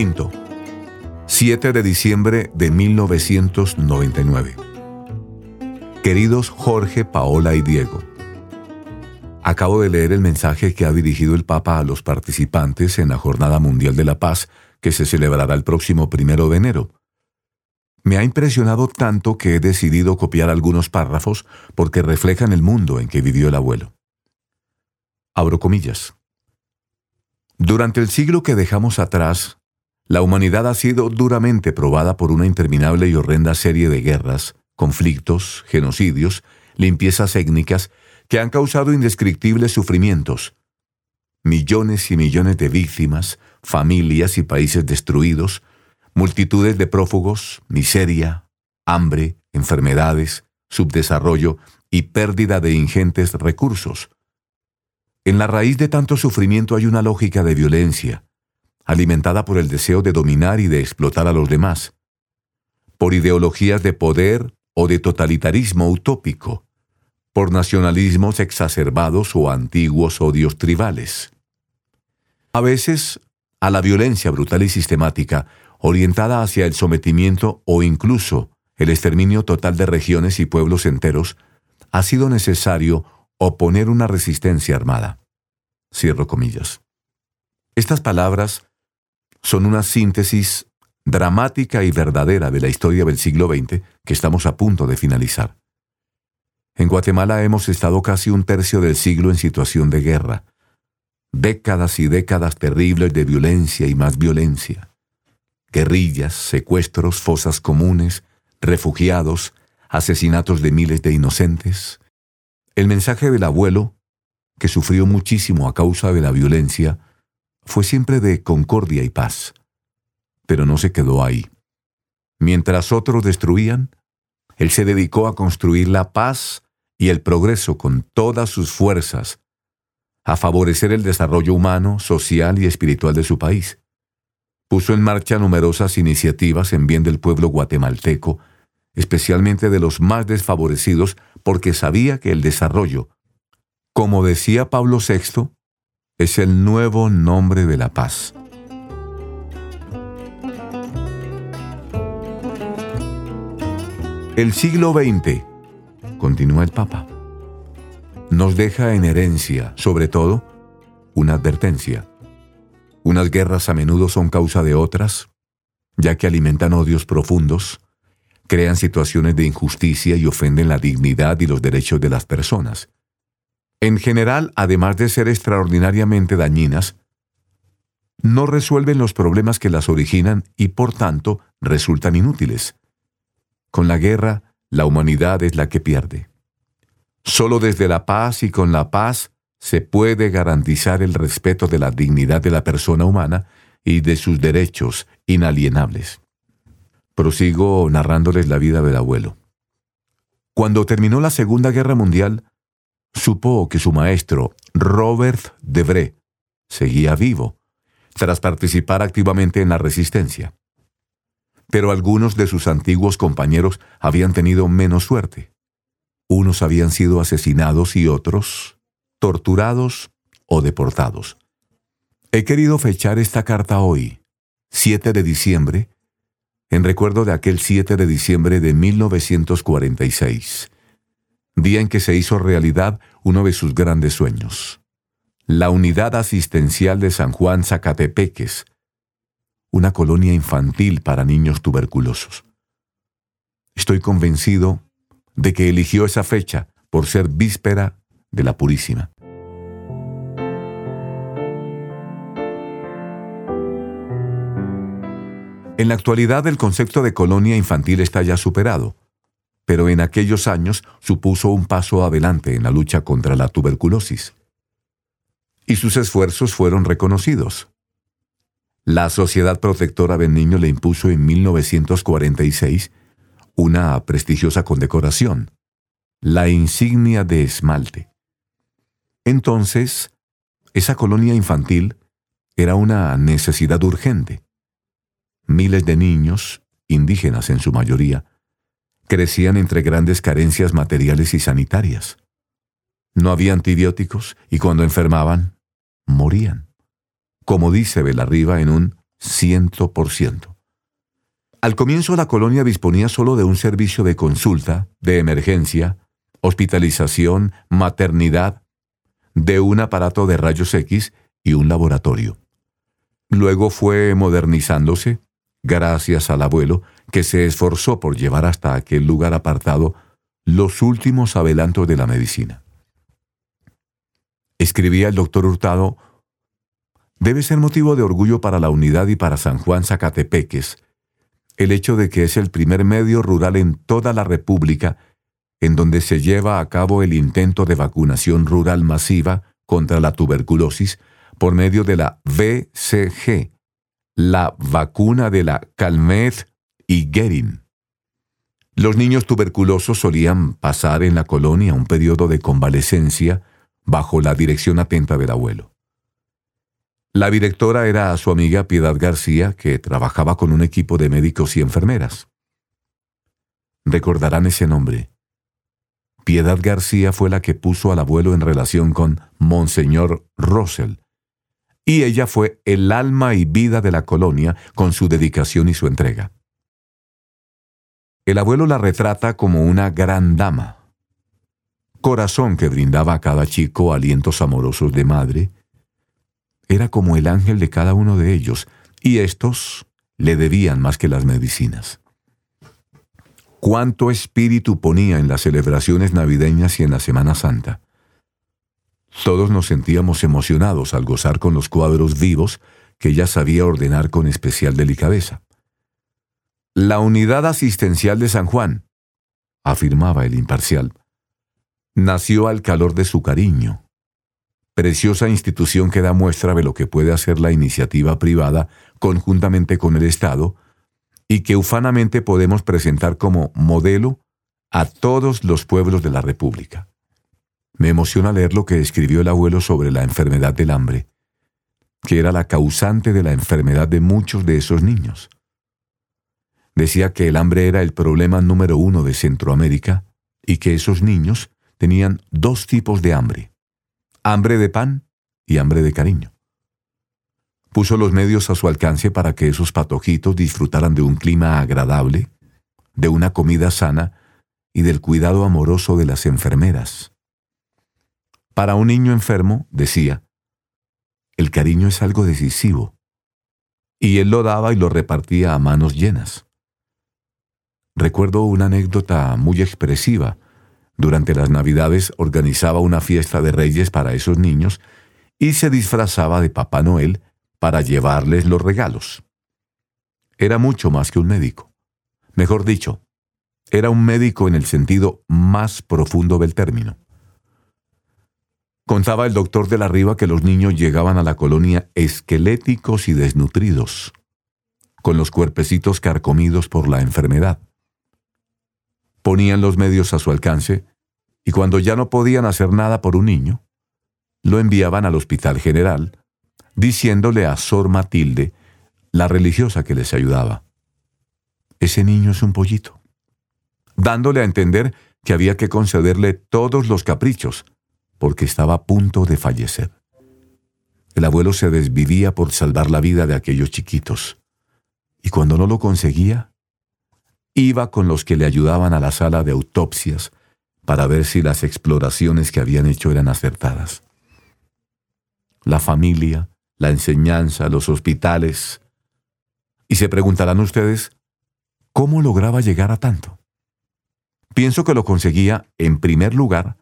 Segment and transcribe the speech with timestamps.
[0.00, 0.30] Quinto,
[1.26, 4.56] 7 de diciembre de 1999.
[6.02, 8.02] Queridos Jorge, Paola y Diego,
[9.42, 13.18] acabo de leer el mensaje que ha dirigido el Papa a los participantes en la
[13.18, 14.48] Jornada Mundial de la Paz
[14.80, 16.94] que se celebrará el próximo primero de enero.
[18.02, 21.44] Me ha impresionado tanto que he decidido copiar algunos párrafos
[21.74, 23.92] porque reflejan el mundo en que vivió el abuelo.
[25.34, 26.14] Abro comillas.
[27.58, 29.59] Durante el siglo que dejamos atrás,
[30.10, 35.64] la humanidad ha sido duramente probada por una interminable y horrenda serie de guerras, conflictos,
[35.68, 36.42] genocidios,
[36.74, 37.92] limpiezas étnicas
[38.26, 40.56] que han causado indescriptibles sufrimientos.
[41.44, 45.62] Millones y millones de víctimas, familias y países destruidos,
[46.12, 48.48] multitudes de prófugos, miseria,
[48.86, 51.58] hambre, enfermedades, subdesarrollo
[51.88, 54.10] y pérdida de ingentes recursos.
[55.24, 58.24] En la raíz de tanto sufrimiento hay una lógica de violencia,
[58.90, 61.94] alimentada por el deseo de dominar y de explotar a los demás,
[62.98, 66.66] por ideologías de poder o de totalitarismo utópico,
[67.32, 71.30] por nacionalismos exacerbados o antiguos odios tribales.
[72.52, 73.20] A veces,
[73.60, 75.46] a la violencia brutal y sistemática,
[75.78, 81.36] orientada hacia el sometimiento o incluso el exterminio total de regiones y pueblos enteros,
[81.92, 83.04] ha sido necesario
[83.38, 85.20] oponer una resistencia armada.
[85.94, 86.80] Cierro comillas.
[87.76, 88.69] Estas palabras
[89.42, 90.66] son una síntesis
[91.04, 95.56] dramática y verdadera de la historia del siglo XX que estamos a punto de finalizar.
[96.76, 100.44] En Guatemala hemos estado casi un tercio del siglo en situación de guerra,
[101.32, 104.90] décadas y décadas terribles de violencia y más violencia,
[105.72, 108.24] guerrillas, secuestros, fosas comunes,
[108.60, 109.54] refugiados,
[109.88, 112.00] asesinatos de miles de inocentes.
[112.74, 113.94] El mensaje del abuelo,
[114.58, 116.98] que sufrió muchísimo a causa de la violencia,
[117.64, 119.54] fue siempre de concordia y paz.
[120.46, 121.46] Pero no se quedó ahí.
[122.38, 123.90] Mientras otros destruían,
[124.56, 126.62] él se dedicó a construir la paz
[126.98, 129.40] y el progreso con todas sus fuerzas,
[130.24, 133.78] a favorecer el desarrollo humano, social y espiritual de su país.
[134.68, 138.38] Puso en marcha numerosas iniciativas en bien del pueblo guatemalteco,
[138.94, 143.08] especialmente de los más desfavorecidos, porque sabía que el desarrollo,
[143.94, 145.50] como decía Pablo VI,
[146.20, 148.34] es el nuevo nombre de la paz.
[154.36, 155.42] El siglo XX,
[156.18, 157.06] continúa el Papa,
[158.28, 160.44] nos deja en herencia, sobre todo,
[161.14, 162.06] una advertencia.
[163.02, 165.30] Unas guerras a menudo son causa de otras,
[165.96, 167.80] ya que alimentan odios profundos,
[168.46, 172.90] crean situaciones de injusticia y ofenden la dignidad y los derechos de las personas.
[173.80, 176.96] En general, además de ser extraordinariamente dañinas,
[178.22, 182.74] no resuelven los problemas que las originan y por tanto resultan inútiles.
[183.70, 186.28] Con la guerra, la humanidad es la que pierde.
[187.24, 191.90] Solo desde la paz y con la paz se puede garantizar el respeto de la
[191.90, 193.46] dignidad de la persona humana
[193.84, 196.20] y de sus derechos inalienables.
[197.14, 199.36] Prosigo narrándoles la vida del abuelo.
[200.54, 202.44] Cuando terminó la Segunda Guerra Mundial,
[203.14, 206.16] supo que su maestro, Robert Debré,
[206.68, 207.56] seguía vivo,
[208.14, 210.54] tras participar activamente en la resistencia.
[211.68, 215.52] Pero algunos de sus antiguos compañeros habían tenido menos suerte.
[216.28, 218.78] Unos habían sido asesinados y otros
[219.20, 220.10] torturados
[220.46, 221.36] o deportados.
[222.32, 224.20] He querido fechar esta carta hoy,
[224.70, 225.88] 7 de diciembre,
[226.70, 230.70] en recuerdo de aquel 7 de diciembre de 1946,
[231.62, 234.80] día en que se hizo realidad uno de sus grandes sueños.
[235.46, 238.64] La Unidad Asistencial de San Juan Zacatepeques,
[239.72, 242.44] una colonia infantil para niños tuberculosos.
[243.74, 244.82] Estoy convencido
[245.36, 247.98] de que eligió esa fecha por ser víspera
[248.30, 249.10] de la Purísima.
[255.78, 258.96] En la actualidad el concepto de colonia infantil está ya superado
[259.70, 264.34] pero en aquellos años supuso un paso adelante en la lucha contra la tuberculosis.
[265.64, 267.68] Y sus esfuerzos fueron reconocidos.
[268.84, 272.90] La Sociedad Protectora del Niño le impuso en 1946
[273.54, 275.52] una prestigiosa condecoración,
[276.20, 278.08] la insignia de esmalte.
[279.24, 280.10] Entonces,
[280.74, 281.94] esa colonia infantil
[282.56, 284.42] era una necesidad urgente.
[285.46, 288.24] Miles de niños, indígenas en su mayoría,
[289.10, 292.16] crecían entre grandes carencias materiales y sanitarias.
[293.12, 295.56] No había antibióticos y cuando enfermaban,
[296.06, 296.68] morían.
[297.44, 300.56] Como dice Belarriba en un 100%.
[301.60, 305.98] Al comienzo la colonia disponía solo de un servicio de consulta, de emergencia,
[306.40, 308.62] hospitalización, maternidad,
[309.34, 312.38] de un aparato de rayos X y un laboratorio.
[313.28, 315.18] Luego fue modernizándose,
[315.64, 319.94] gracias al abuelo, que se esforzó por llevar hasta aquel lugar apartado
[320.44, 322.62] los últimos adelantos de la medicina.
[324.58, 325.96] Escribía el doctor Hurtado,
[327.18, 330.78] debe ser motivo de orgullo para la unidad y para San Juan Zacatepeques
[331.60, 334.96] el hecho de que es el primer medio rural en toda la República
[335.60, 340.98] en donde se lleva a cabo el intento de vacunación rural masiva contra la tuberculosis
[341.38, 343.52] por medio de la VCG,
[344.16, 346.49] la vacuna de la Calmeth
[346.90, 347.62] y Gerin.
[348.74, 353.42] Los niños tuberculosos solían pasar en la colonia un periodo de convalecencia
[353.84, 355.72] bajo la dirección atenta del abuelo.
[357.12, 361.60] La directora era su amiga Piedad García, que trabajaba con un equipo de médicos y
[361.60, 362.26] enfermeras.
[363.84, 365.12] Recordarán ese nombre.
[366.24, 370.94] Piedad García fue la que puso al abuelo en relación con Monseñor Russell,
[371.84, 375.86] y ella fue el alma y vida de la colonia con su dedicación y su
[375.86, 376.32] entrega.
[378.26, 380.76] El abuelo la retrata como una gran dama,
[382.00, 385.50] corazón que brindaba a cada chico alientos amorosos de madre,
[386.68, 388.68] era como el ángel de cada uno de ellos,
[389.00, 389.86] y estos
[390.18, 392.00] le debían más que las medicinas.
[393.58, 397.80] Cuánto espíritu ponía en las celebraciones navideñas y en la Semana Santa.
[399.24, 402.60] Todos nos sentíamos emocionados al gozar con los cuadros vivos
[402.98, 405.42] que ella sabía ordenar con especial delicadeza.
[406.74, 408.84] La unidad asistencial de San Juan,
[409.64, 410.92] afirmaba el imparcial,
[411.96, 413.82] nació al calor de su cariño,
[414.74, 418.68] preciosa institución que da muestra de lo que puede hacer la iniciativa privada
[419.00, 420.54] conjuntamente con el Estado
[421.26, 424.20] y que ufanamente podemos presentar como modelo
[424.70, 426.88] a todos los pueblos de la República.
[427.78, 431.08] Me emociona leer lo que escribió el abuelo sobre la enfermedad del hambre,
[432.02, 435.30] que era la causante de la enfermedad de muchos de esos niños.
[436.74, 440.04] Decía que el hambre era el problema número uno de Centroamérica
[440.44, 443.50] y que esos niños tenían dos tipos de hambre
[444.22, 445.06] hambre de pan
[445.46, 446.32] y hambre de cariño.
[447.70, 452.28] Puso los medios a su alcance para que esos patojitos disfrutaran de un clima agradable,
[452.94, 454.12] de una comida sana
[454.72, 457.12] y del cuidado amoroso de las enfermeras.
[458.54, 460.22] Para un niño enfermo, decía,
[461.36, 462.94] el cariño es algo decisivo,
[463.98, 466.46] y él lo daba y lo repartía a manos llenas.
[467.96, 470.36] Recuerdo una anécdota muy expresiva
[471.00, 474.82] durante las Navidades organizaba una fiesta de reyes para esos niños
[475.38, 477.22] y se disfrazaba de Papá Noel
[477.58, 479.24] para llevarles los regalos.
[480.36, 481.72] Era mucho más que un médico.
[482.34, 483.00] Mejor dicho,
[483.70, 486.98] era un médico en el sentido más profundo del término.
[488.86, 493.14] Contaba el doctor de la Riva que los niños llegaban a la colonia esqueléticos y
[493.14, 494.12] desnutridos,
[495.02, 497.58] con los cuerpecitos carcomidos por la enfermedad
[499.22, 500.84] ponían los medios a su alcance
[501.44, 503.62] y cuando ya no podían hacer nada por un niño,
[504.42, 506.18] lo enviaban al hospital general,
[506.74, 508.52] diciéndole a Sor Matilde,
[509.12, 510.64] la religiosa que les ayudaba,
[511.80, 513.00] ese niño es un pollito,
[513.96, 517.64] dándole a entender que había que concederle todos los caprichos,
[518.18, 519.90] porque estaba a punto de fallecer.
[521.14, 524.42] El abuelo se desvivía por salvar la vida de aquellos chiquitos,
[525.22, 526.49] y cuando no lo conseguía,
[527.54, 530.30] Iba con los que le ayudaban a la sala de autopsias
[530.84, 534.02] para ver si las exploraciones que habían hecho eran acertadas.
[535.64, 538.80] La familia, la enseñanza, los hospitales.
[539.88, 541.10] Y se preguntarán ustedes,
[541.92, 543.38] ¿cómo lograba llegar a tanto?
[544.54, 546.76] Pienso que lo conseguía, en primer lugar,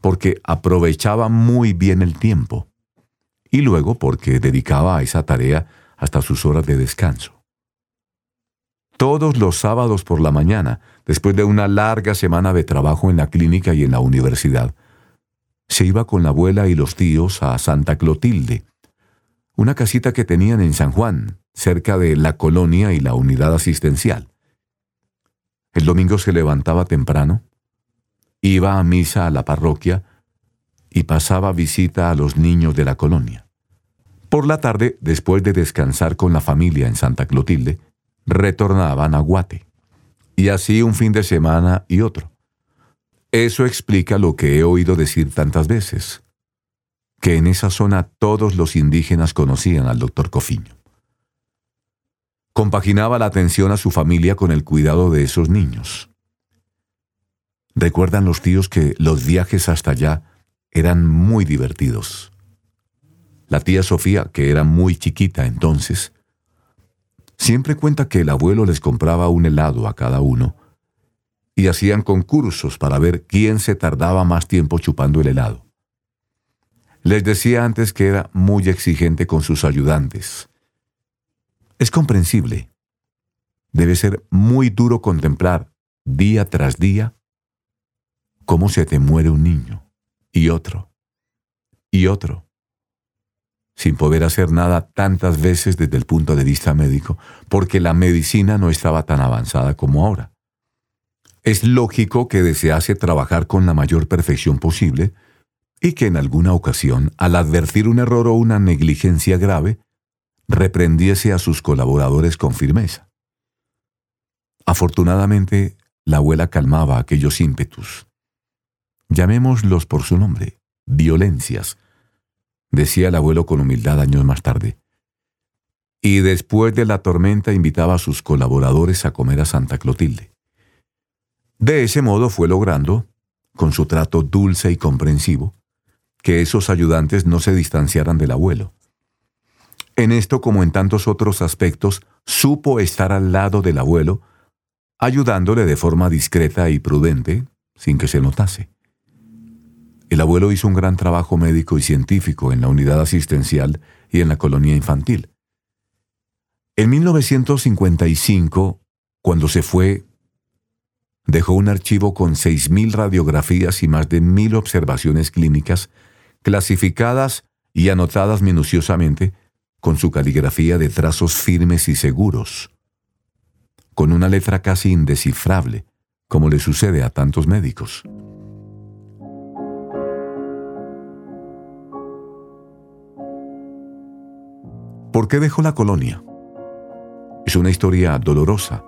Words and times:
porque 0.00 0.40
aprovechaba 0.42 1.28
muy 1.28 1.74
bien 1.74 2.02
el 2.02 2.18
tiempo, 2.18 2.68
y 3.50 3.60
luego 3.60 3.94
porque 3.98 4.40
dedicaba 4.40 4.98
a 4.98 5.02
esa 5.02 5.22
tarea 5.24 5.68
hasta 5.96 6.22
sus 6.22 6.44
horas 6.44 6.66
de 6.66 6.76
descanso 6.76 7.41
todos 9.02 9.36
los 9.36 9.58
sábados 9.58 10.04
por 10.04 10.20
la 10.20 10.30
mañana, 10.30 10.78
después 11.04 11.34
de 11.34 11.42
una 11.42 11.66
larga 11.66 12.14
semana 12.14 12.52
de 12.52 12.62
trabajo 12.62 13.10
en 13.10 13.16
la 13.16 13.30
clínica 13.30 13.74
y 13.74 13.82
en 13.82 13.90
la 13.90 13.98
universidad. 13.98 14.76
Se 15.68 15.84
iba 15.84 16.06
con 16.06 16.22
la 16.22 16.28
abuela 16.28 16.68
y 16.68 16.76
los 16.76 16.94
tíos 16.94 17.42
a 17.42 17.58
Santa 17.58 17.98
Clotilde, 17.98 18.64
una 19.56 19.74
casita 19.74 20.12
que 20.12 20.24
tenían 20.24 20.60
en 20.60 20.72
San 20.72 20.92
Juan, 20.92 21.40
cerca 21.52 21.98
de 21.98 22.14
la 22.14 22.36
colonia 22.36 22.92
y 22.92 23.00
la 23.00 23.14
unidad 23.14 23.52
asistencial. 23.52 24.28
El 25.72 25.84
domingo 25.84 26.16
se 26.18 26.32
levantaba 26.32 26.84
temprano, 26.84 27.42
iba 28.40 28.78
a 28.78 28.84
misa 28.84 29.26
a 29.26 29.30
la 29.30 29.44
parroquia 29.44 30.04
y 30.90 31.02
pasaba 31.02 31.52
visita 31.52 32.12
a 32.12 32.14
los 32.14 32.36
niños 32.36 32.76
de 32.76 32.84
la 32.84 32.94
colonia. 32.94 33.48
Por 34.28 34.46
la 34.46 34.60
tarde, 34.60 34.96
después 35.00 35.42
de 35.42 35.52
descansar 35.52 36.14
con 36.14 36.32
la 36.32 36.40
familia 36.40 36.86
en 36.86 36.94
Santa 36.94 37.26
Clotilde, 37.26 37.80
retornaban 38.26 39.14
a 39.14 39.20
Guate. 39.20 39.66
Y 40.36 40.48
así 40.48 40.82
un 40.82 40.94
fin 40.94 41.12
de 41.12 41.22
semana 41.22 41.84
y 41.88 42.00
otro. 42.00 42.30
Eso 43.30 43.64
explica 43.64 44.18
lo 44.18 44.36
que 44.36 44.58
he 44.58 44.64
oído 44.64 44.94
decir 44.96 45.32
tantas 45.32 45.66
veces, 45.66 46.22
que 47.20 47.36
en 47.36 47.46
esa 47.46 47.70
zona 47.70 48.02
todos 48.02 48.56
los 48.56 48.76
indígenas 48.76 49.32
conocían 49.32 49.86
al 49.86 49.98
doctor 49.98 50.30
Cofiño. 50.30 50.76
compaginaba 52.52 53.18
la 53.18 53.24
atención 53.24 53.72
a 53.72 53.78
su 53.78 53.90
familia 53.90 54.36
con 54.36 54.52
el 54.52 54.62
cuidado 54.62 55.10
de 55.10 55.22
esos 55.22 55.48
niños. 55.48 56.10
Recuerdan 57.74 58.26
los 58.26 58.42
tíos 58.42 58.68
que 58.68 58.94
los 58.98 59.24
viajes 59.24 59.70
hasta 59.70 59.92
allá 59.92 60.24
eran 60.70 61.06
muy 61.06 61.46
divertidos. 61.46 62.30
La 63.48 63.60
tía 63.60 63.82
Sofía, 63.82 64.30
que 64.32 64.50
era 64.50 64.64
muy 64.64 64.96
chiquita 64.96 65.46
entonces, 65.46 66.12
siempre 67.42 67.74
cuenta 67.74 68.08
que 68.08 68.20
el 68.20 68.28
abuelo 68.28 68.64
les 68.64 68.78
compraba 68.78 69.28
un 69.28 69.46
helado 69.46 69.88
a 69.88 69.94
cada 69.94 70.20
uno 70.20 70.56
y 71.56 71.66
hacían 71.66 72.02
concursos 72.02 72.78
para 72.78 73.00
ver 73.00 73.26
quién 73.26 73.58
se 73.58 73.74
tardaba 73.74 74.24
más 74.24 74.46
tiempo 74.46 74.78
chupando 74.78 75.20
el 75.20 75.26
helado. 75.26 75.66
Les 77.02 77.24
decía 77.24 77.64
antes 77.64 77.92
que 77.92 78.06
era 78.06 78.30
muy 78.32 78.68
exigente 78.68 79.26
con 79.26 79.42
sus 79.42 79.64
ayudantes. 79.64 80.48
Es 81.80 81.90
comprensible. 81.90 82.70
Debe 83.72 83.96
ser 83.96 84.24
muy 84.30 84.70
duro 84.70 85.02
contemplar, 85.02 85.72
día 86.04 86.48
tras 86.48 86.76
día, 86.76 87.16
cómo 88.44 88.68
se 88.68 88.86
te 88.86 89.00
muere 89.00 89.30
un 89.30 89.42
niño, 89.42 89.90
y 90.30 90.50
otro, 90.50 90.92
y 91.90 92.06
otro, 92.06 92.46
sin 93.82 93.96
poder 93.96 94.22
hacer 94.22 94.52
nada 94.52 94.88
tantas 94.94 95.40
veces 95.40 95.76
desde 95.76 95.96
el 95.96 96.06
punto 96.06 96.36
de 96.36 96.44
vista 96.44 96.72
médico, 96.72 97.18
porque 97.48 97.80
la 97.80 97.94
medicina 97.94 98.56
no 98.56 98.70
estaba 98.70 99.02
tan 99.02 99.20
avanzada 99.20 99.74
como 99.76 100.06
ahora. 100.06 100.30
Es 101.42 101.64
lógico 101.64 102.28
que 102.28 102.42
desease 102.42 102.94
trabajar 102.94 103.48
con 103.48 103.66
la 103.66 103.74
mayor 103.74 104.06
perfección 104.06 104.58
posible 104.60 105.12
y 105.80 105.94
que 105.94 106.06
en 106.06 106.16
alguna 106.16 106.52
ocasión, 106.52 107.10
al 107.16 107.34
advertir 107.34 107.88
un 107.88 107.98
error 107.98 108.28
o 108.28 108.34
una 108.34 108.60
negligencia 108.60 109.36
grave, 109.36 109.80
reprendiese 110.46 111.32
a 111.32 111.38
sus 111.38 111.60
colaboradores 111.60 112.36
con 112.36 112.54
firmeza. 112.54 113.08
Afortunadamente, 114.64 115.76
la 116.04 116.18
abuela 116.18 116.46
calmaba 116.48 116.98
aquellos 116.98 117.40
ímpetus. 117.40 118.06
Llamémoslos 119.08 119.86
por 119.86 120.04
su 120.04 120.18
nombre, 120.18 120.60
violencias, 120.86 121.78
decía 122.72 123.08
el 123.08 123.14
abuelo 123.14 123.46
con 123.46 123.60
humildad 123.60 124.00
años 124.00 124.24
más 124.24 124.42
tarde. 124.42 124.78
Y 126.00 126.18
después 126.18 126.74
de 126.74 126.84
la 126.84 126.98
tormenta 126.98 127.52
invitaba 127.52 127.94
a 127.94 127.98
sus 127.98 128.22
colaboradores 128.22 129.04
a 129.04 129.12
comer 129.12 129.40
a 129.40 129.44
Santa 129.44 129.78
Clotilde. 129.78 130.32
De 131.58 131.84
ese 131.84 132.02
modo 132.02 132.28
fue 132.28 132.48
logrando, 132.48 133.06
con 133.54 133.72
su 133.72 133.86
trato 133.86 134.22
dulce 134.22 134.72
y 134.72 134.76
comprensivo, 134.76 135.54
que 136.22 136.40
esos 136.40 136.70
ayudantes 136.70 137.26
no 137.26 137.38
se 137.38 137.54
distanciaran 137.54 138.18
del 138.18 138.32
abuelo. 138.32 138.72
En 139.94 140.10
esto, 140.10 140.40
como 140.40 140.62
en 140.62 140.72
tantos 140.72 141.06
otros 141.06 141.42
aspectos, 141.42 142.00
supo 142.24 142.80
estar 142.80 143.12
al 143.12 143.30
lado 143.30 143.62
del 143.62 143.78
abuelo, 143.78 144.22
ayudándole 144.98 145.66
de 145.66 145.76
forma 145.76 146.08
discreta 146.08 146.70
y 146.70 146.78
prudente, 146.78 147.44
sin 147.76 147.98
que 147.98 148.08
se 148.08 148.20
notase. 148.20 148.70
El 150.12 150.20
abuelo 150.20 150.52
hizo 150.52 150.68
un 150.68 150.74
gran 150.74 150.98
trabajo 150.98 151.38
médico 151.38 151.78
y 151.78 151.82
científico 151.82 152.52
en 152.52 152.60
la 152.60 152.68
unidad 152.68 153.00
asistencial 153.00 153.80
y 154.10 154.20
en 154.20 154.28
la 154.28 154.36
colonia 154.36 154.76
infantil. 154.76 155.30
En 156.76 156.90
1955, 156.90 158.78
cuando 159.22 159.48
se 159.48 159.62
fue, 159.62 160.04
dejó 161.26 161.54
un 161.54 161.70
archivo 161.70 162.12
con 162.12 162.34
6.000 162.34 162.92
radiografías 162.92 163.82
y 163.82 163.88
más 163.88 164.10
de 164.10 164.20
1.000 164.20 164.54
observaciones 164.54 165.30
clínicas 165.30 165.88
clasificadas 166.42 167.44
y 167.72 167.88
anotadas 167.88 168.42
minuciosamente 168.42 169.32
con 169.80 169.96
su 169.96 170.10
caligrafía 170.10 170.76
de 170.76 170.90
trazos 170.90 171.36
firmes 171.36 171.88
y 171.88 171.96
seguros, 171.96 172.70
con 173.94 174.12
una 174.12 174.28
letra 174.28 174.60
casi 174.60 174.92
indescifrable, 174.92 175.86
como 176.28 176.50
le 176.50 176.58
sucede 176.58 177.02
a 177.02 177.08
tantos 177.08 177.46
médicos. 177.46 178.04
¿Por 185.12 185.28
qué 185.28 185.40
dejó 185.40 185.60
la 185.60 185.74
colonia? 185.74 186.24
Es 187.44 187.54
una 187.56 187.68
historia 187.68 188.18
dolorosa 188.18 188.82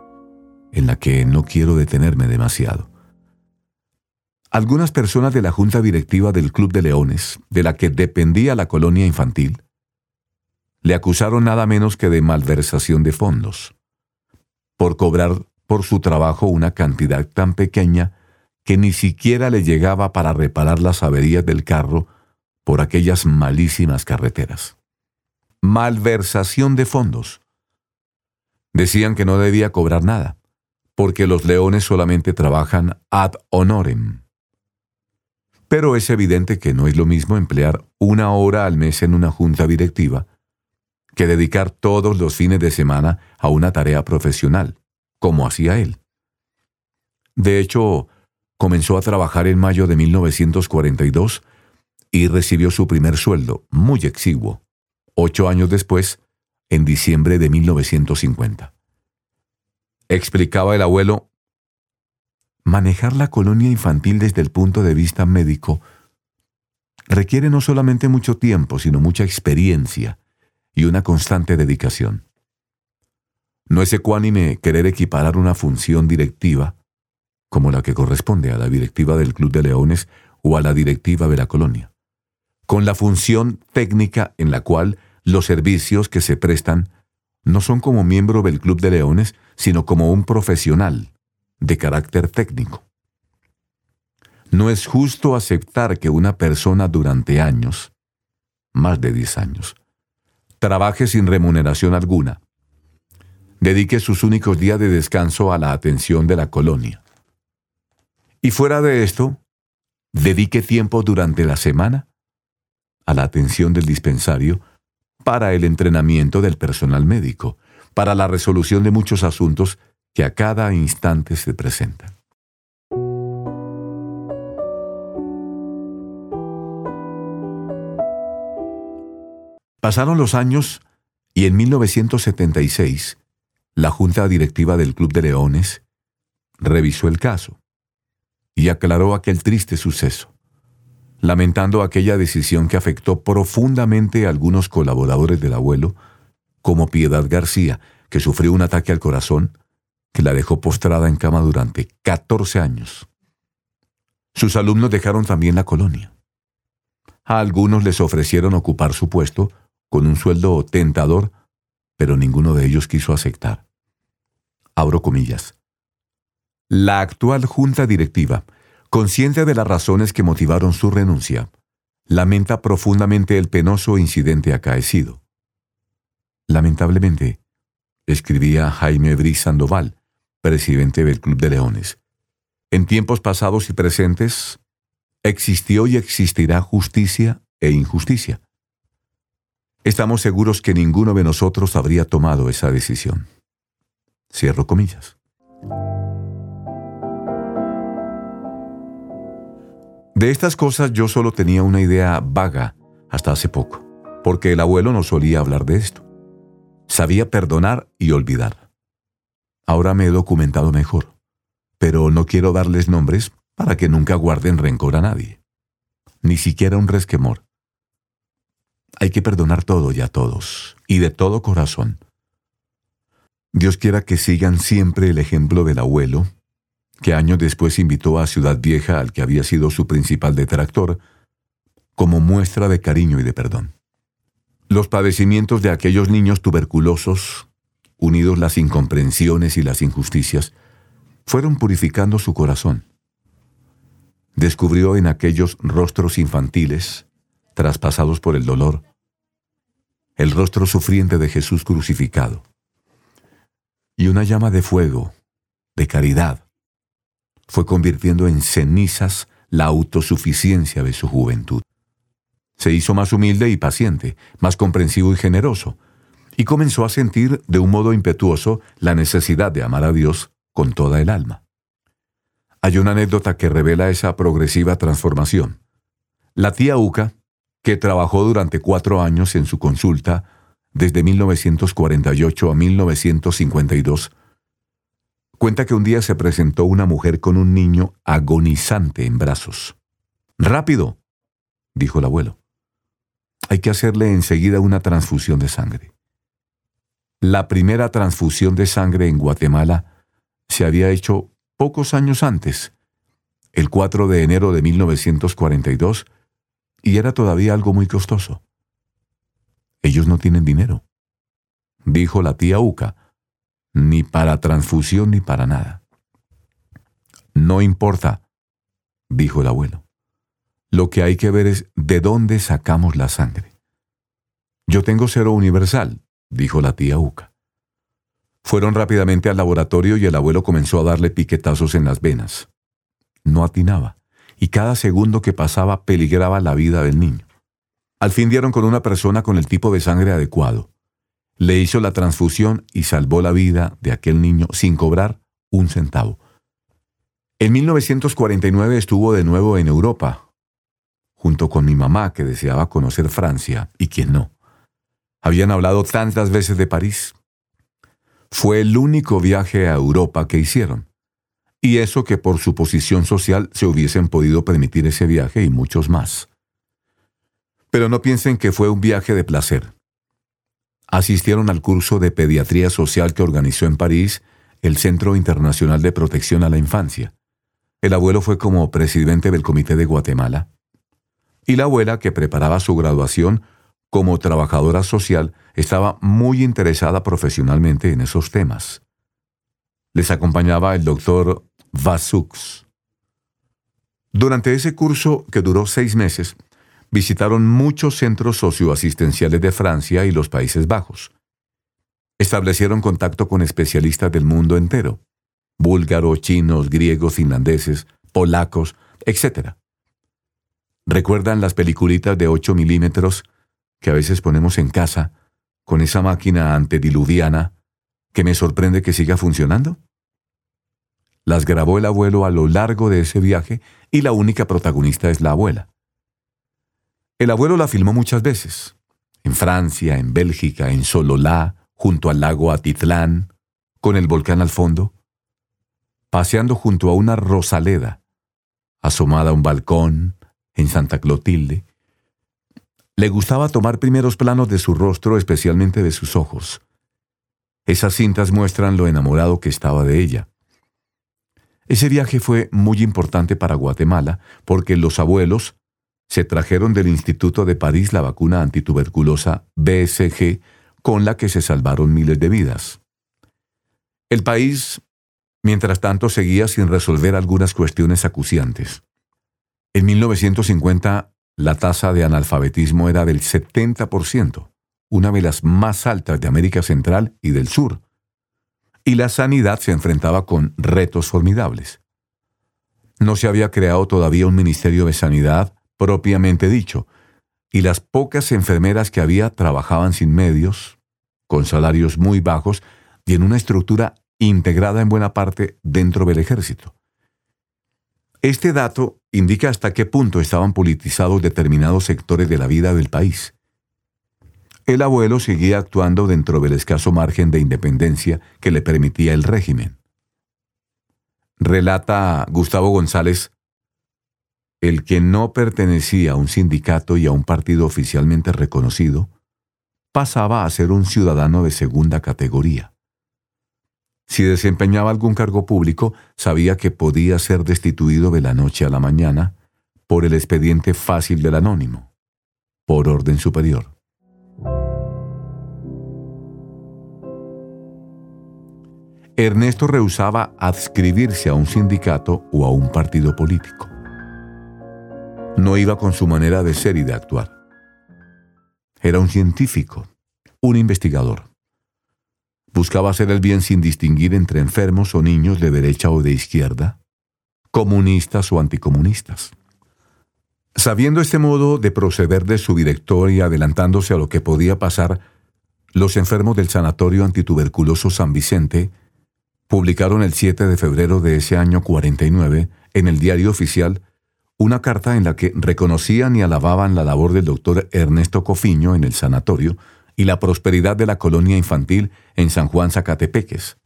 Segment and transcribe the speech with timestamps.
[0.72, 2.90] en la que no quiero detenerme demasiado.
[4.50, 8.68] Algunas personas de la junta directiva del Club de Leones, de la que dependía la
[8.68, 9.62] colonia infantil,
[10.80, 13.74] le acusaron nada menos que de malversación de fondos,
[14.78, 18.16] por cobrar por su trabajo una cantidad tan pequeña
[18.64, 22.06] que ni siquiera le llegaba para reparar las averías del carro
[22.64, 24.78] por aquellas malísimas carreteras.
[25.64, 27.40] Malversación de fondos.
[28.74, 30.36] Decían que no debía cobrar nada,
[30.94, 34.24] porque los leones solamente trabajan ad honorem
[35.68, 39.30] pero es evidente que no es lo mismo emplear una hora al mes en una
[39.30, 40.26] junta directiva
[41.16, 44.76] que dedicar todos los fines de semana a una tarea profesional,
[45.18, 45.96] como hacía él.
[47.34, 48.08] De hecho,
[48.56, 51.42] comenzó a trabajar en mayo de 1942
[52.10, 54.63] y recibió su primer sueldo, muy exiguo,
[55.14, 56.20] ocho años después,
[56.70, 58.74] en diciembre de 1950.
[60.08, 61.30] Explicaba el abuelo,
[62.64, 65.82] Manejar la colonia infantil desde el punto de vista médico
[67.06, 70.18] requiere no solamente mucho tiempo, sino mucha experiencia
[70.74, 72.24] y una constante dedicación.
[73.68, 76.76] No es ecuánime querer equiparar una función directiva,
[77.50, 80.08] como la que corresponde a la directiva del Club de Leones
[80.42, 81.92] o a la directiva de la colonia,
[82.64, 86.88] con la función técnica en la cual los servicios que se prestan
[87.44, 91.12] no son como miembro del Club de Leones, sino como un profesional
[91.60, 92.84] de carácter técnico.
[94.50, 97.92] No es justo aceptar que una persona durante años,
[98.72, 99.74] más de 10 años,
[100.58, 102.40] trabaje sin remuneración alguna,
[103.60, 107.02] dedique sus únicos días de descanso a la atención de la colonia.
[108.42, 109.38] Y fuera de esto,
[110.12, 112.08] dedique tiempo durante la semana
[113.06, 114.60] a la atención del dispensario
[115.24, 117.56] para el entrenamiento del personal médico,
[117.94, 119.78] para la resolución de muchos asuntos
[120.14, 122.14] que a cada instante se presentan.
[129.80, 130.80] Pasaron los años
[131.34, 133.18] y en 1976
[133.74, 135.82] la Junta Directiva del Club de Leones
[136.58, 137.58] revisó el caso
[138.54, 140.33] y aclaró aquel triste suceso,
[141.26, 145.94] lamentando aquella decisión que afectó profundamente a algunos colaboradores del abuelo,
[146.62, 149.58] como Piedad García, que sufrió un ataque al corazón
[150.12, 153.08] que la dejó postrada en cama durante 14 años.
[154.34, 156.12] Sus alumnos dejaron también la colonia.
[157.24, 159.50] A algunos les ofrecieron ocupar su puesto
[159.88, 161.32] con un sueldo tentador
[161.96, 163.66] pero ninguno de ellos quiso aceptar.
[164.74, 165.54] Abro comillas.
[166.68, 168.44] La actual junta directiva,
[168.94, 171.50] consciente de las razones que motivaron su renuncia,
[172.06, 175.20] lamenta profundamente el penoso incidente acaecido.
[176.46, 177.40] Lamentablemente,
[178.06, 179.96] escribía Jaime Briz Sandoval,
[180.40, 181.98] presidente del Club de Leones,
[182.70, 184.60] en tiempos pasados y presentes,
[185.24, 188.42] existió y existirá justicia e injusticia.
[189.82, 193.26] Estamos seguros que ninguno de nosotros habría tomado esa decisión.
[194.32, 195.16] Cierro comillas.
[200.14, 202.76] De estas cosas yo solo tenía una idea vaga
[203.10, 203.84] hasta hace poco,
[204.22, 206.04] porque el abuelo no solía hablar de esto.
[206.86, 208.70] Sabía perdonar y olvidar.
[209.66, 211.16] Ahora me he documentado mejor,
[211.78, 215.40] pero no quiero darles nombres para que nunca guarden rencor a nadie,
[216.22, 217.44] ni siquiera un resquemor.
[219.00, 221.98] Hay que perdonar todo y a todos, y de todo corazón.
[223.52, 226.26] Dios quiera que sigan siempre el ejemplo del abuelo,
[227.00, 230.98] que años después invitó a Ciudad Vieja al que había sido su principal detractor,
[231.94, 233.74] como muestra de cariño y de perdón.
[234.68, 237.48] Los padecimientos de aquellos niños tuberculosos,
[237.98, 240.54] unidos las incomprensiones y las injusticias,
[241.26, 242.84] fueron purificando su corazón.
[244.34, 247.06] Descubrió en aquellos rostros infantiles,
[247.54, 248.82] traspasados por el dolor,
[250.16, 252.42] el rostro sufriente de Jesús crucificado,
[253.96, 255.12] y una llama de fuego,
[255.76, 256.43] de caridad,
[257.48, 261.62] fue convirtiendo en cenizas la autosuficiencia de su juventud.
[262.56, 265.76] Se hizo más humilde y paciente, más comprensivo y generoso,
[266.36, 270.72] y comenzó a sentir de un modo impetuoso la necesidad de amar a Dios con
[270.72, 271.42] toda el alma.
[272.60, 275.60] Hay una anécdota que revela esa progresiva transformación.
[276.34, 277.14] La tía Uca,
[277.62, 280.24] que trabajó durante cuatro años en su consulta,
[280.72, 284.10] desde 1948 a 1952,
[285.44, 289.76] cuenta que un día se presentó una mujer con un niño agonizante en brazos.
[290.38, 290.96] Rápido,
[291.74, 292.38] dijo el abuelo.
[293.50, 295.92] Hay que hacerle enseguida una transfusión de sangre.
[297.20, 300.06] La primera transfusión de sangre en Guatemala
[300.48, 302.72] se había hecho pocos años antes,
[303.52, 306.06] el 4 de enero de 1942,
[306.80, 308.40] y era todavía algo muy costoso.
[309.82, 310.86] Ellos no tienen dinero,
[311.84, 312.96] dijo la tía Uca,
[313.74, 315.82] ni para transfusión ni para nada.
[317.34, 318.22] No importa,
[319.10, 319.84] dijo el abuelo.
[320.70, 323.52] Lo que hay que ver es de dónde sacamos la sangre.
[324.66, 327.32] Yo tengo cero universal, dijo la tía Uca.
[328.44, 332.48] Fueron rápidamente al laboratorio y el abuelo comenzó a darle piquetazos en las venas.
[333.24, 333.96] No atinaba,
[334.38, 337.26] y cada segundo que pasaba peligraba la vida del niño.
[338.00, 340.73] Al fin dieron con una persona con el tipo de sangre adecuado.
[341.36, 345.20] Le hizo la transfusión y salvó la vida de aquel niño sin cobrar
[345.50, 346.18] un centavo.
[347.40, 350.30] En 1949 estuvo de nuevo en Europa,
[351.14, 354.30] junto con mi mamá que deseaba conocer Francia y quien no.
[355.22, 357.14] Habían hablado tantas veces de París.
[358.30, 360.88] Fue el único viaje a Europa que hicieron.
[361.60, 365.88] Y eso que por su posición social se hubiesen podido permitir ese viaje y muchos
[365.88, 366.28] más.
[367.70, 369.73] Pero no piensen que fue un viaje de placer.
[370.86, 374.22] Asistieron al curso de pediatría social que organizó en París
[374.62, 377.14] el Centro Internacional de Protección a la Infancia.
[377.82, 380.48] El abuelo fue como presidente del Comité de Guatemala.
[381.46, 383.42] Y la abuela, que preparaba su graduación,
[383.90, 388.82] como trabajadora social, estaba muy interesada profesionalmente en esos temas.
[389.92, 392.66] Les acompañaba el doctor Vasux.
[394.12, 396.36] Durante ese curso, que duró seis meses,
[396.94, 401.10] visitaron muchos centros socioasistenciales de Francia y los Países Bajos.
[402.18, 405.00] Establecieron contacto con especialistas del mundo entero,
[405.58, 409.56] búlgaros, chinos, griegos, finlandeses, polacos, etc.
[410.86, 413.24] ¿Recuerdan las peliculitas de 8 milímetros
[413.80, 415.12] que a veces ponemos en casa
[415.64, 417.54] con esa máquina antediluviana
[418.12, 419.78] que me sorprende que siga funcionando?
[421.24, 425.20] Las grabó el abuelo a lo largo de ese viaje y la única protagonista es
[425.20, 425.73] la abuela.
[427.18, 428.76] El abuelo la filmó muchas veces,
[429.22, 433.32] en Francia, en Bélgica, en Sololá, junto al lago Atitlán,
[433.80, 434.92] con el volcán al fondo,
[436.10, 438.02] paseando junto a una rosaleda,
[438.82, 440.16] asomada a un balcón,
[440.54, 441.64] en Santa Clotilde,
[442.96, 446.62] le gustaba tomar primeros planos de su rostro, especialmente de sus ojos.
[447.66, 450.28] Esas cintas muestran lo enamorado que estaba de ella.
[451.66, 455.56] Ese viaje fue muy importante para Guatemala porque los abuelos
[456.14, 460.38] se trajeron del Instituto de París la vacuna antituberculosa BSG
[460.80, 462.80] con la que se salvaron miles de vidas.
[464.08, 464.80] El país,
[465.42, 468.84] mientras tanto, seguía sin resolver algunas cuestiones acuciantes.
[469.72, 474.52] En 1950, la tasa de analfabetismo era del 70%,
[474.90, 477.80] una de las más altas de América Central y del Sur,
[478.84, 481.80] y la sanidad se enfrentaba con retos formidables.
[483.00, 486.86] No se había creado todavía un Ministerio de Sanidad propiamente dicho,
[487.52, 490.78] y las pocas enfermeras que había trabajaban sin medios,
[491.26, 492.62] con salarios muy bajos
[493.04, 496.74] y en una estructura integrada en buena parte dentro del ejército.
[498.22, 503.34] Este dato indica hasta qué punto estaban politizados determinados sectores de la vida del país.
[504.64, 509.76] El abuelo seguía actuando dentro del escaso margen de independencia que le permitía el régimen.
[511.36, 513.33] Relata Gustavo González,
[514.60, 519.10] el que no pertenecía a un sindicato y a un partido oficialmente reconocido,
[519.92, 522.72] pasaba a ser un ciudadano de segunda categoría.
[524.06, 528.80] Si desempeñaba algún cargo público, sabía que podía ser destituido de la noche a la
[528.80, 529.34] mañana
[529.86, 531.92] por el expediente fácil del anónimo,
[532.66, 533.74] por orden superior.
[539.16, 543.73] Ernesto rehusaba adscribirse a un sindicato o a un partido político.
[545.36, 547.30] No iba con su manera de ser y de actuar.
[548.80, 549.88] Era un científico,
[550.40, 551.24] un investigador.
[552.52, 556.78] Buscaba hacer el bien sin distinguir entre enfermos o niños de derecha o de izquierda,
[557.50, 559.32] comunistas o anticomunistas.
[560.54, 565.00] Sabiendo este modo de proceder de su director y adelantándose a lo que podía pasar,
[565.72, 568.70] los enfermos del Sanatorio Antituberculoso San Vicente
[569.48, 573.82] publicaron el 7 de febrero de ese año 49 en el diario oficial
[574.38, 578.84] una carta en la que reconocían y alababan la labor del doctor Ernesto Cofiño en
[578.84, 579.56] el sanatorio
[579.96, 583.58] y la prosperidad de la colonia infantil en San Juan Zacatepeques.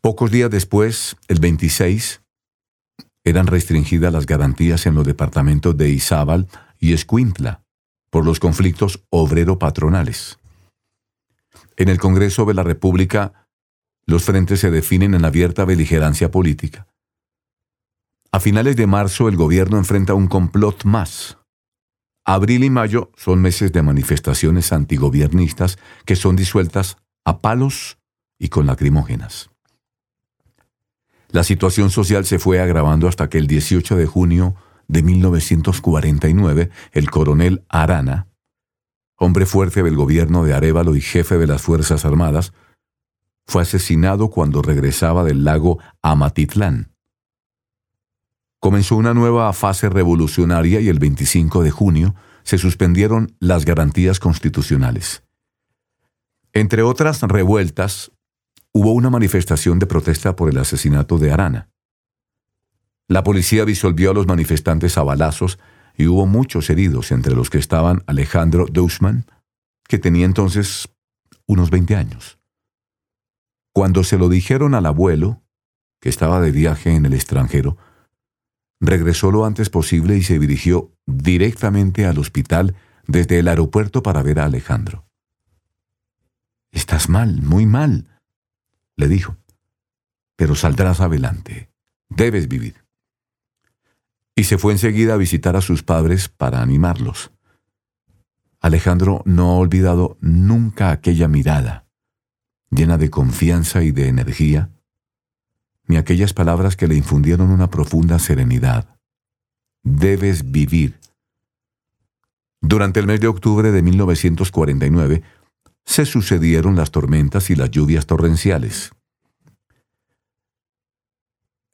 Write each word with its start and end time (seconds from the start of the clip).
Pocos 0.00 0.30
días 0.30 0.50
después, 0.50 1.16
el 1.28 1.40
26, 1.40 2.22
eran 3.24 3.46
restringidas 3.46 4.12
las 4.12 4.26
garantías 4.26 4.86
en 4.86 4.94
los 4.94 5.06
departamentos 5.06 5.76
de 5.76 5.90
Izábal 5.90 6.48
y 6.78 6.92
Escuintla 6.92 7.62
por 8.10 8.24
los 8.24 8.40
conflictos 8.40 9.04
obrero-patronales. 9.10 10.38
En 11.76 11.88
el 11.88 11.98
Congreso 11.98 12.44
de 12.44 12.54
la 12.54 12.62
República 12.62 13.42
los 14.06 14.24
frentes 14.24 14.60
se 14.60 14.70
definen 14.70 15.14
en 15.14 15.24
abierta 15.24 15.64
beligerancia 15.64 16.30
política. 16.30 16.86
A 18.34 18.40
finales 18.40 18.76
de 18.76 18.86
marzo 18.86 19.28
el 19.28 19.36
gobierno 19.36 19.76
enfrenta 19.76 20.14
un 20.14 20.26
complot 20.26 20.84
más. 20.84 21.36
Abril 22.24 22.64
y 22.64 22.70
mayo 22.70 23.10
son 23.14 23.42
meses 23.42 23.72
de 23.72 23.82
manifestaciones 23.82 24.72
antigobiernistas 24.72 25.76
que 26.06 26.16
son 26.16 26.34
disueltas 26.34 26.96
a 27.26 27.42
palos 27.42 27.98
y 28.38 28.48
con 28.48 28.66
lacrimógenas. 28.66 29.50
La 31.28 31.44
situación 31.44 31.90
social 31.90 32.24
se 32.24 32.38
fue 32.38 32.58
agravando 32.58 33.06
hasta 33.06 33.28
que 33.28 33.36
el 33.36 33.46
18 33.46 33.96
de 33.96 34.06
junio 34.06 34.54
de 34.88 35.02
1949 35.02 36.70
el 36.92 37.10
coronel 37.10 37.64
Arana, 37.68 38.28
hombre 39.16 39.44
fuerte 39.44 39.82
del 39.82 39.94
gobierno 39.94 40.44
de 40.44 40.54
Arevalo 40.54 40.96
y 40.96 41.02
jefe 41.02 41.36
de 41.36 41.46
las 41.46 41.60
Fuerzas 41.60 42.06
Armadas, 42.06 42.54
fue 43.46 43.60
asesinado 43.60 44.30
cuando 44.30 44.62
regresaba 44.62 45.22
del 45.22 45.44
lago 45.44 45.80
Amatitlán. 46.00 46.91
Comenzó 48.62 48.94
una 48.94 49.12
nueva 49.12 49.52
fase 49.54 49.88
revolucionaria 49.88 50.78
y 50.78 50.88
el 50.88 51.00
25 51.00 51.64
de 51.64 51.72
junio 51.72 52.14
se 52.44 52.58
suspendieron 52.58 53.34
las 53.40 53.64
garantías 53.64 54.20
constitucionales. 54.20 55.24
Entre 56.52 56.84
otras 56.84 57.22
revueltas, 57.22 58.12
hubo 58.70 58.92
una 58.92 59.10
manifestación 59.10 59.80
de 59.80 59.86
protesta 59.86 60.36
por 60.36 60.48
el 60.48 60.58
asesinato 60.58 61.18
de 61.18 61.32
Arana. 61.32 61.70
La 63.08 63.24
policía 63.24 63.64
disolvió 63.64 64.12
a 64.12 64.14
los 64.14 64.28
manifestantes 64.28 64.96
a 64.96 65.02
balazos 65.02 65.58
y 65.96 66.06
hubo 66.06 66.26
muchos 66.26 66.70
heridos, 66.70 67.10
entre 67.10 67.34
los 67.34 67.50
que 67.50 67.58
estaban 67.58 68.04
Alejandro 68.06 68.66
Dusman, 68.70 69.26
que 69.88 69.98
tenía 69.98 70.24
entonces 70.24 70.88
unos 71.46 71.70
20 71.70 71.96
años. 71.96 72.38
Cuando 73.72 74.04
se 74.04 74.18
lo 74.18 74.28
dijeron 74.28 74.76
al 74.76 74.86
abuelo, 74.86 75.42
que 76.00 76.08
estaba 76.08 76.40
de 76.40 76.52
viaje 76.52 76.94
en 76.94 77.06
el 77.06 77.14
extranjero, 77.14 77.76
regresó 78.82 79.30
lo 79.30 79.46
antes 79.46 79.70
posible 79.70 80.16
y 80.16 80.22
se 80.22 80.40
dirigió 80.40 80.92
directamente 81.06 82.04
al 82.04 82.18
hospital 82.18 82.74
desde 83.06 83.38
el 83.38 83.46
aeropuerto 83.46 84.02
para 84.02 84.22
ver 84.22 84.40
a 84.40 84.46
Alejandro. 84.46 85.06
Estás 86.72 87.08
mal, 87.08 87.42
muy 87.42 87.64
mal, 87.64 88.08
le 88.96 89.06
dijo, 89.06 89.36
pero 90.36 90.56
saldrás 90.56 91.00
adelante, 91.00 91.70
debes 92.08 92.48
vivir. 92.48 92.84
Y 94.34 94.44
se 94.44 94.58
fue 94.58 94.72
enseguida 94.72 95.14
a 95.14 95.18
visitar 95.18 95.54
a 95.56 95.60
sus 95.60 95.84
padres 95.84 96.28
para 96.28 96.60
animarlos. 96.60 97.30
Alejandro 98.60 99.22
no 99.24 99.50
ha 99.50 99.56
olvidado 99.58 100.16
nunca 100.20 100.90
aquella 100.90 101.28
mirada, 101.28 101.86
llena 102.70 102.98
de 102.98 103.10
confianza 103.10 103.84
y 103.84 103.92
de 103.92 104.08
energía, 104.08 104.70
ni 105.92 105.98
aquellas 105.98 106.32
palabras 106.32 106.74
que 106.74 106.88
le 106.88 106.94
infundieron 106.94 107.50
una 107.50 107.68
profunda 107.68 108.18
serenidad. 108.18 108.96
Debes 109.82 110.50
vivir. 110.50 110.98
Durante 112.62 112.98
el 112.98 113.06
mes 113.06 113.20
de 113.20 113.26
octubre 113.26 113.70
de 113.70 113.82
1949 113.82 115.22
se 115.84 116.06
sucedieron 116.06 116.76
las 116.76 116.92
tormentas 116.92 117.50
y 117.50 117.56
las 117.56 117.70
lluvias 117.70 118.06
torrenciales. 118.06 118.92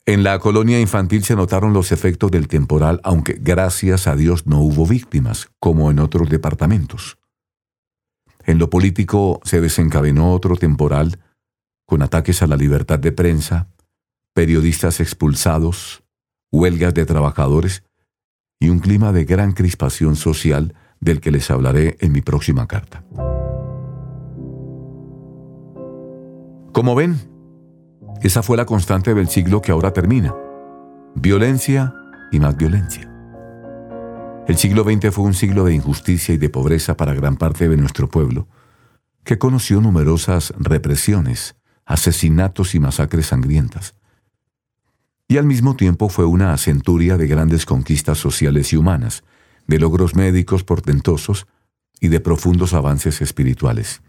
En 0.04 0.24
la 0.24 0.40
colonia 0.40 0.80
infantil 0.80 1.22
se 1.22 1.36
notaron 1.36 1.72
los 1.72 1.92
efectos 1.92 2.32
del 2.32 2.48
temporal, 2.48 3.00
aunque 3.04 3.38
gracias 3.40 4.08
a 4.08 4.16
Dios 4.16 4.48
no 4.48 4.58
hubo 4.58 4.84
víctimas, 4.84 5.48
como 5.60 5.92
en 5.92 6.00
otros 6.00 6.28
departamentos. 6.28 7.18
En 8.44 8.58
lo 8.58 8.68
político 8.68 9.38
se 9.44 9.60
desencadenó 9.60 10.32
otro 10.32 10.56
temporal 10.56 11.20
con 11.86 12.02
ataques 12.02 12.42
a 12.42 12.48
la 12.48 12.56
libertad 12.56 12.98
de 12.98 13.12
prensa, 13.12 13.68
periodistas 14.38 15.00
expulsados, 15.00 16.04
huelgas 16.52 16.94
de 16.94 17.04
trabajadores 17.04 17.82
y 18.60 18.68
un 18.68 18.78
clima 18.78 19.10
de 19.10 19.24
gran 19.24 19.50
crispación 19.50 20.14
social 20.14 20.76
del 21.00 21.20
que 21.20 21.32
les 21.32 21.50
hablaré 21.50 21.96
en 21.98 22.12
mi 22.12 22.20
próxima 22.20 22.68
carta. 22.68 23.02
Como 26.72 26.94
ven, 26.94 27.16
esa 28.22 28.44
fue 28.44 28.56
la 28.56 28.64
constante 28.64 29.12
del 29.12 29.26
siglo 29.26 29.60
que 29.60 29.72
ahora 29.72 29.92
termina. 29.92 30.32
Violencia 31.16 31.92
y 32.30 32.38
más 32.38 32.56
violencia. 32.56 33.12
El 34.46 34.56
siglo 34.56 34.84
XX 34.84 35.12
fue 35.12 35.24
un 35.24 35.34
siglo 35.34 35.64
de 35.64 35.74
injusticia 35.74 36.32
y 36.32 36.38
de 36.38 36.48
pobreza 36.48 36.96
para 36.96 37.12
gran 37.12 37.36
parte 37.38 37.68
de 37.68 37.76
nuestro 37.76 38.08
pueblo, 38.08 38.46
que 39.24 39.36
conoció 39.36 39.80
numerosas 39.80 40.54
represiones, 40.56 41.56
asesinatos 41.84 42.76
y 42.76 42.78
masacres 42.78 43.26
sangrientas. 43.26 43.97
Y 45.28 45.36
al 45.36 45.44
mismo 45.44 45.76
tiempo 45.76 46.08
fue 46.08 46.24
una 46.24 46.56
centuria 46.56 47.18
de 47.18 47.26
grandes 47.26 47.66
conquistas 47.66 48.16
sociales 48.16 48.72
y 48.72 48.78
humanas, 48.78 49.24
de 49.66 49.78
logros 49.78 50.16
médicos 50.16 50.64
portentosos 50.64 51.46
y 52.00 52.08
de 52.08 52.18
profundos 52.20 52.72
avances 52.72 53.20
espirituales. 53.20 54.00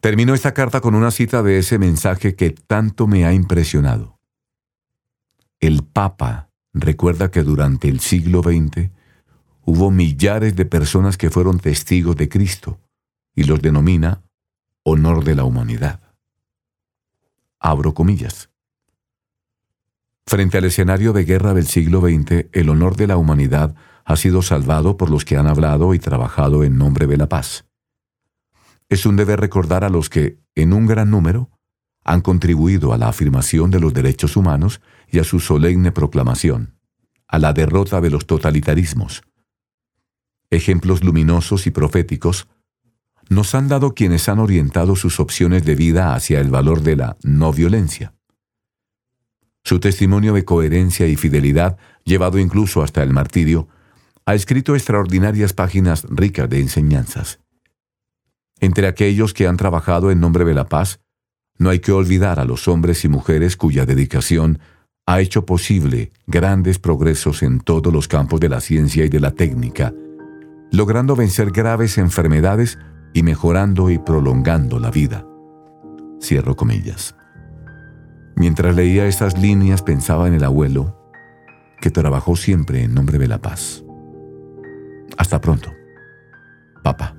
Termino 0.00 0.32
esta 0.32 0.54
carta 0.54 0.80
con 0.80 0.94
una 0.94 1.10
cita 1.10 1.42
de 1.42 1.58
ese 1.58 1.78
mensaje 1.78 2.34
que 2.34 2.50
tanto 2.50 3.06
me 3.06 3.26
ha 3.26 3.34
impresionado. 3.34 4.18
El 5.60 5.84
Papa 5.84 6.48
recuerda 6.72 7.30
que 7.30 7.42
durante 7.42 7.88
el 7.88 8.00
siglo 8.00 8.42
XX 8.42 8.90
hubo 9.66 9.90
millares 9.90 10.56
de 10.56 10.64
personas 10.64 11.18
que 11.18 11.28
fueron 11.28 11.58
testigos 11.58 12.16
de 12.16 12.30
Cristo 12.30 12.80
y 13.34 13.44
los 13.44 13.60
denomina 13.60 14.22
honor 14.82 15.24
de 15.24 15.34
la 15.34 15.44
humanidad. 15.44 16.00
Abro 17.58 17.92
comillas. 17.92 18.48
Frente 20.28 20.58
al 20.58 20.64
escenario 20.64 21.12
de 21.12 21.24
guerra 21.24 21.54
del 21.54 21.68
siglo 21.68 22.00
XX, 22.00 22.46
el 22.50 22.68
honor 22.68 22.96
de 22.96 23.06
la 23.06 23.16
humanidad 23.16 23.76
ha 24.04 24.16
sido 24.16 24.42
salvado 24.42 24.96
por 24.96 25.08
los 25.08 25.24
que 25.24 25.36
han 25.36 25.46
hablado 25.46 25.94
y 25.94 26.00
trabajado 26.00 26.64
en 26.64 26.76
nombre 26.76 27.06
de 27.06 27.16
la 27.16 27.28
paz. 27.28 27.64
Es 28.88 29.06
un 29.06 29.14
deber 29.14 29.38
recordar 29.38 29.84
a 29.84 29.88
los 29.88 30.10
que, 30.10 30.40
en 30.56 30.72
un 30.72 30.86
gran 30.86 31.10
número, 31.10 31.50
han 32.02 32.22
contribuido 32.22 32.92
a 32.92 32.98
la 32.98 33.08
afirmación 33.08 33.70
de 33.70 33.78
los 33.78 33.94
derechos 33.94 34.36
humanos 34.36 34.80
y 35.08 35.20
a 35.20 35.24
su 35.24 35.38
solemne 35.38 35.92
proclamación, 35.92 36.74
a 37.28 37.38
la 37.38 37.52
derrota 37.52 38.00
de 38.00 38.10
los 38.10 38.26
totalitarismos. 38.26 39.22
Ejemplos 40.50 41.04
luminosos 41.04 41.68
y 41.68 41.70
proféticos 41.70 42.48
nos 43.28 43.54
han 43.54 43.68
dado 43.68 43.94
quienes 43.94 44.28
han 44.28 44.40
orientado 44.40 44.96
sus 44.96 45.20
opciones 45.20 45.64
de 45.64 45.76
vida 45.76 46.16
hacia 46.16 46.40
el 46.40 46.50
valor 46.50 46.82
de 46.82 46.96
la 46.96 47.16
no 47.22 47.52
violencia. 47.52 48.12
Su 49.66 49.80
testimonio 49.80 50.32
de 50.32 50.44
coherencia 50.44 51.08
y 51.08 51.16
fidelidad, 51.16 51.76
llevado 52.04 52.38
incluso 52.38 52.84
hasta 52.84 53.02
el 53.02 53.12
martirio, 53.12 53.66
ha 54.24 54.36
escrito 54.36 54.76
extraordinarias 54.76 55.54
páginas 55.54 56.06
ricas 56.08 56.48
de 56.48 56.60
enseñanzas. 56.60 57.40
Entre 58.60 58.86
aquellos 58.86 59.34
que 59.34 59.48
han 59.48 59.56
trabajado 59.56 60.12
en 60.12 60.20
nombre 60.20 60.44
de 60.44 60.54
la 60.54 60.68
paz, 60.68 61.00
no 61.58 61.68
hay 61.70 61.80
que 61.80 61.90
olvidar 61.90 62.38
a 62.38 62.44
los 62.44 62.68
hombres 62.68 63.04
y 63.04 63.08
mujeres 63.08 63.56
cuya 63.56 63.86
dedicación 63.86 64.60
ha 65.04 65.20
hecho 65.20 65.44
posible 65.46 66.12
grandes 66.28 66.78
progresos 66.78 67.42
en 67.42 67.58
todos 67.58 67.92
los 67.92 68.06
campos 68.06 68.38
de 68.38 68.48
la 68.48 68.60
ciencia 68.60 69.04
y 69.04 69.08
de 69.08 69.18
la 69.18 69.32
técnica, 69.32 69.92
logrando 70.70 71.16
vencer 71.16 71.50
graves 71.50 71.98
enfermedades 71.98 72.78
y 73.14 73.24
mejorando 73.24 73.90
y 73.90 73.98
prolongando 73.98 74.78
la 74.78 74.92
vida. 74.92 75.26
Cierro 76.22 76.54
comillas. 76.54 77.15
Mientras 78.36 78.76
leía 78.76 79.06
estas 79.06 79.38
líneas 79.38 79.82
pensaba 79.82 80.28
en 80.28 80.34
el 80.34 80.44
abuelo, 80.44 80.94
que 81.80 81.90
trabajó 81.90 82.36
siempre 82.36 82.82
en 82.82 82.94
nombre 82.94 83.18
de 83.18 83.28
la 83.28 83.38
paz. 83.38 83.82
Hasta 85.16 85.40
pronto, 85.40 85.72
papá. 86.82 87.16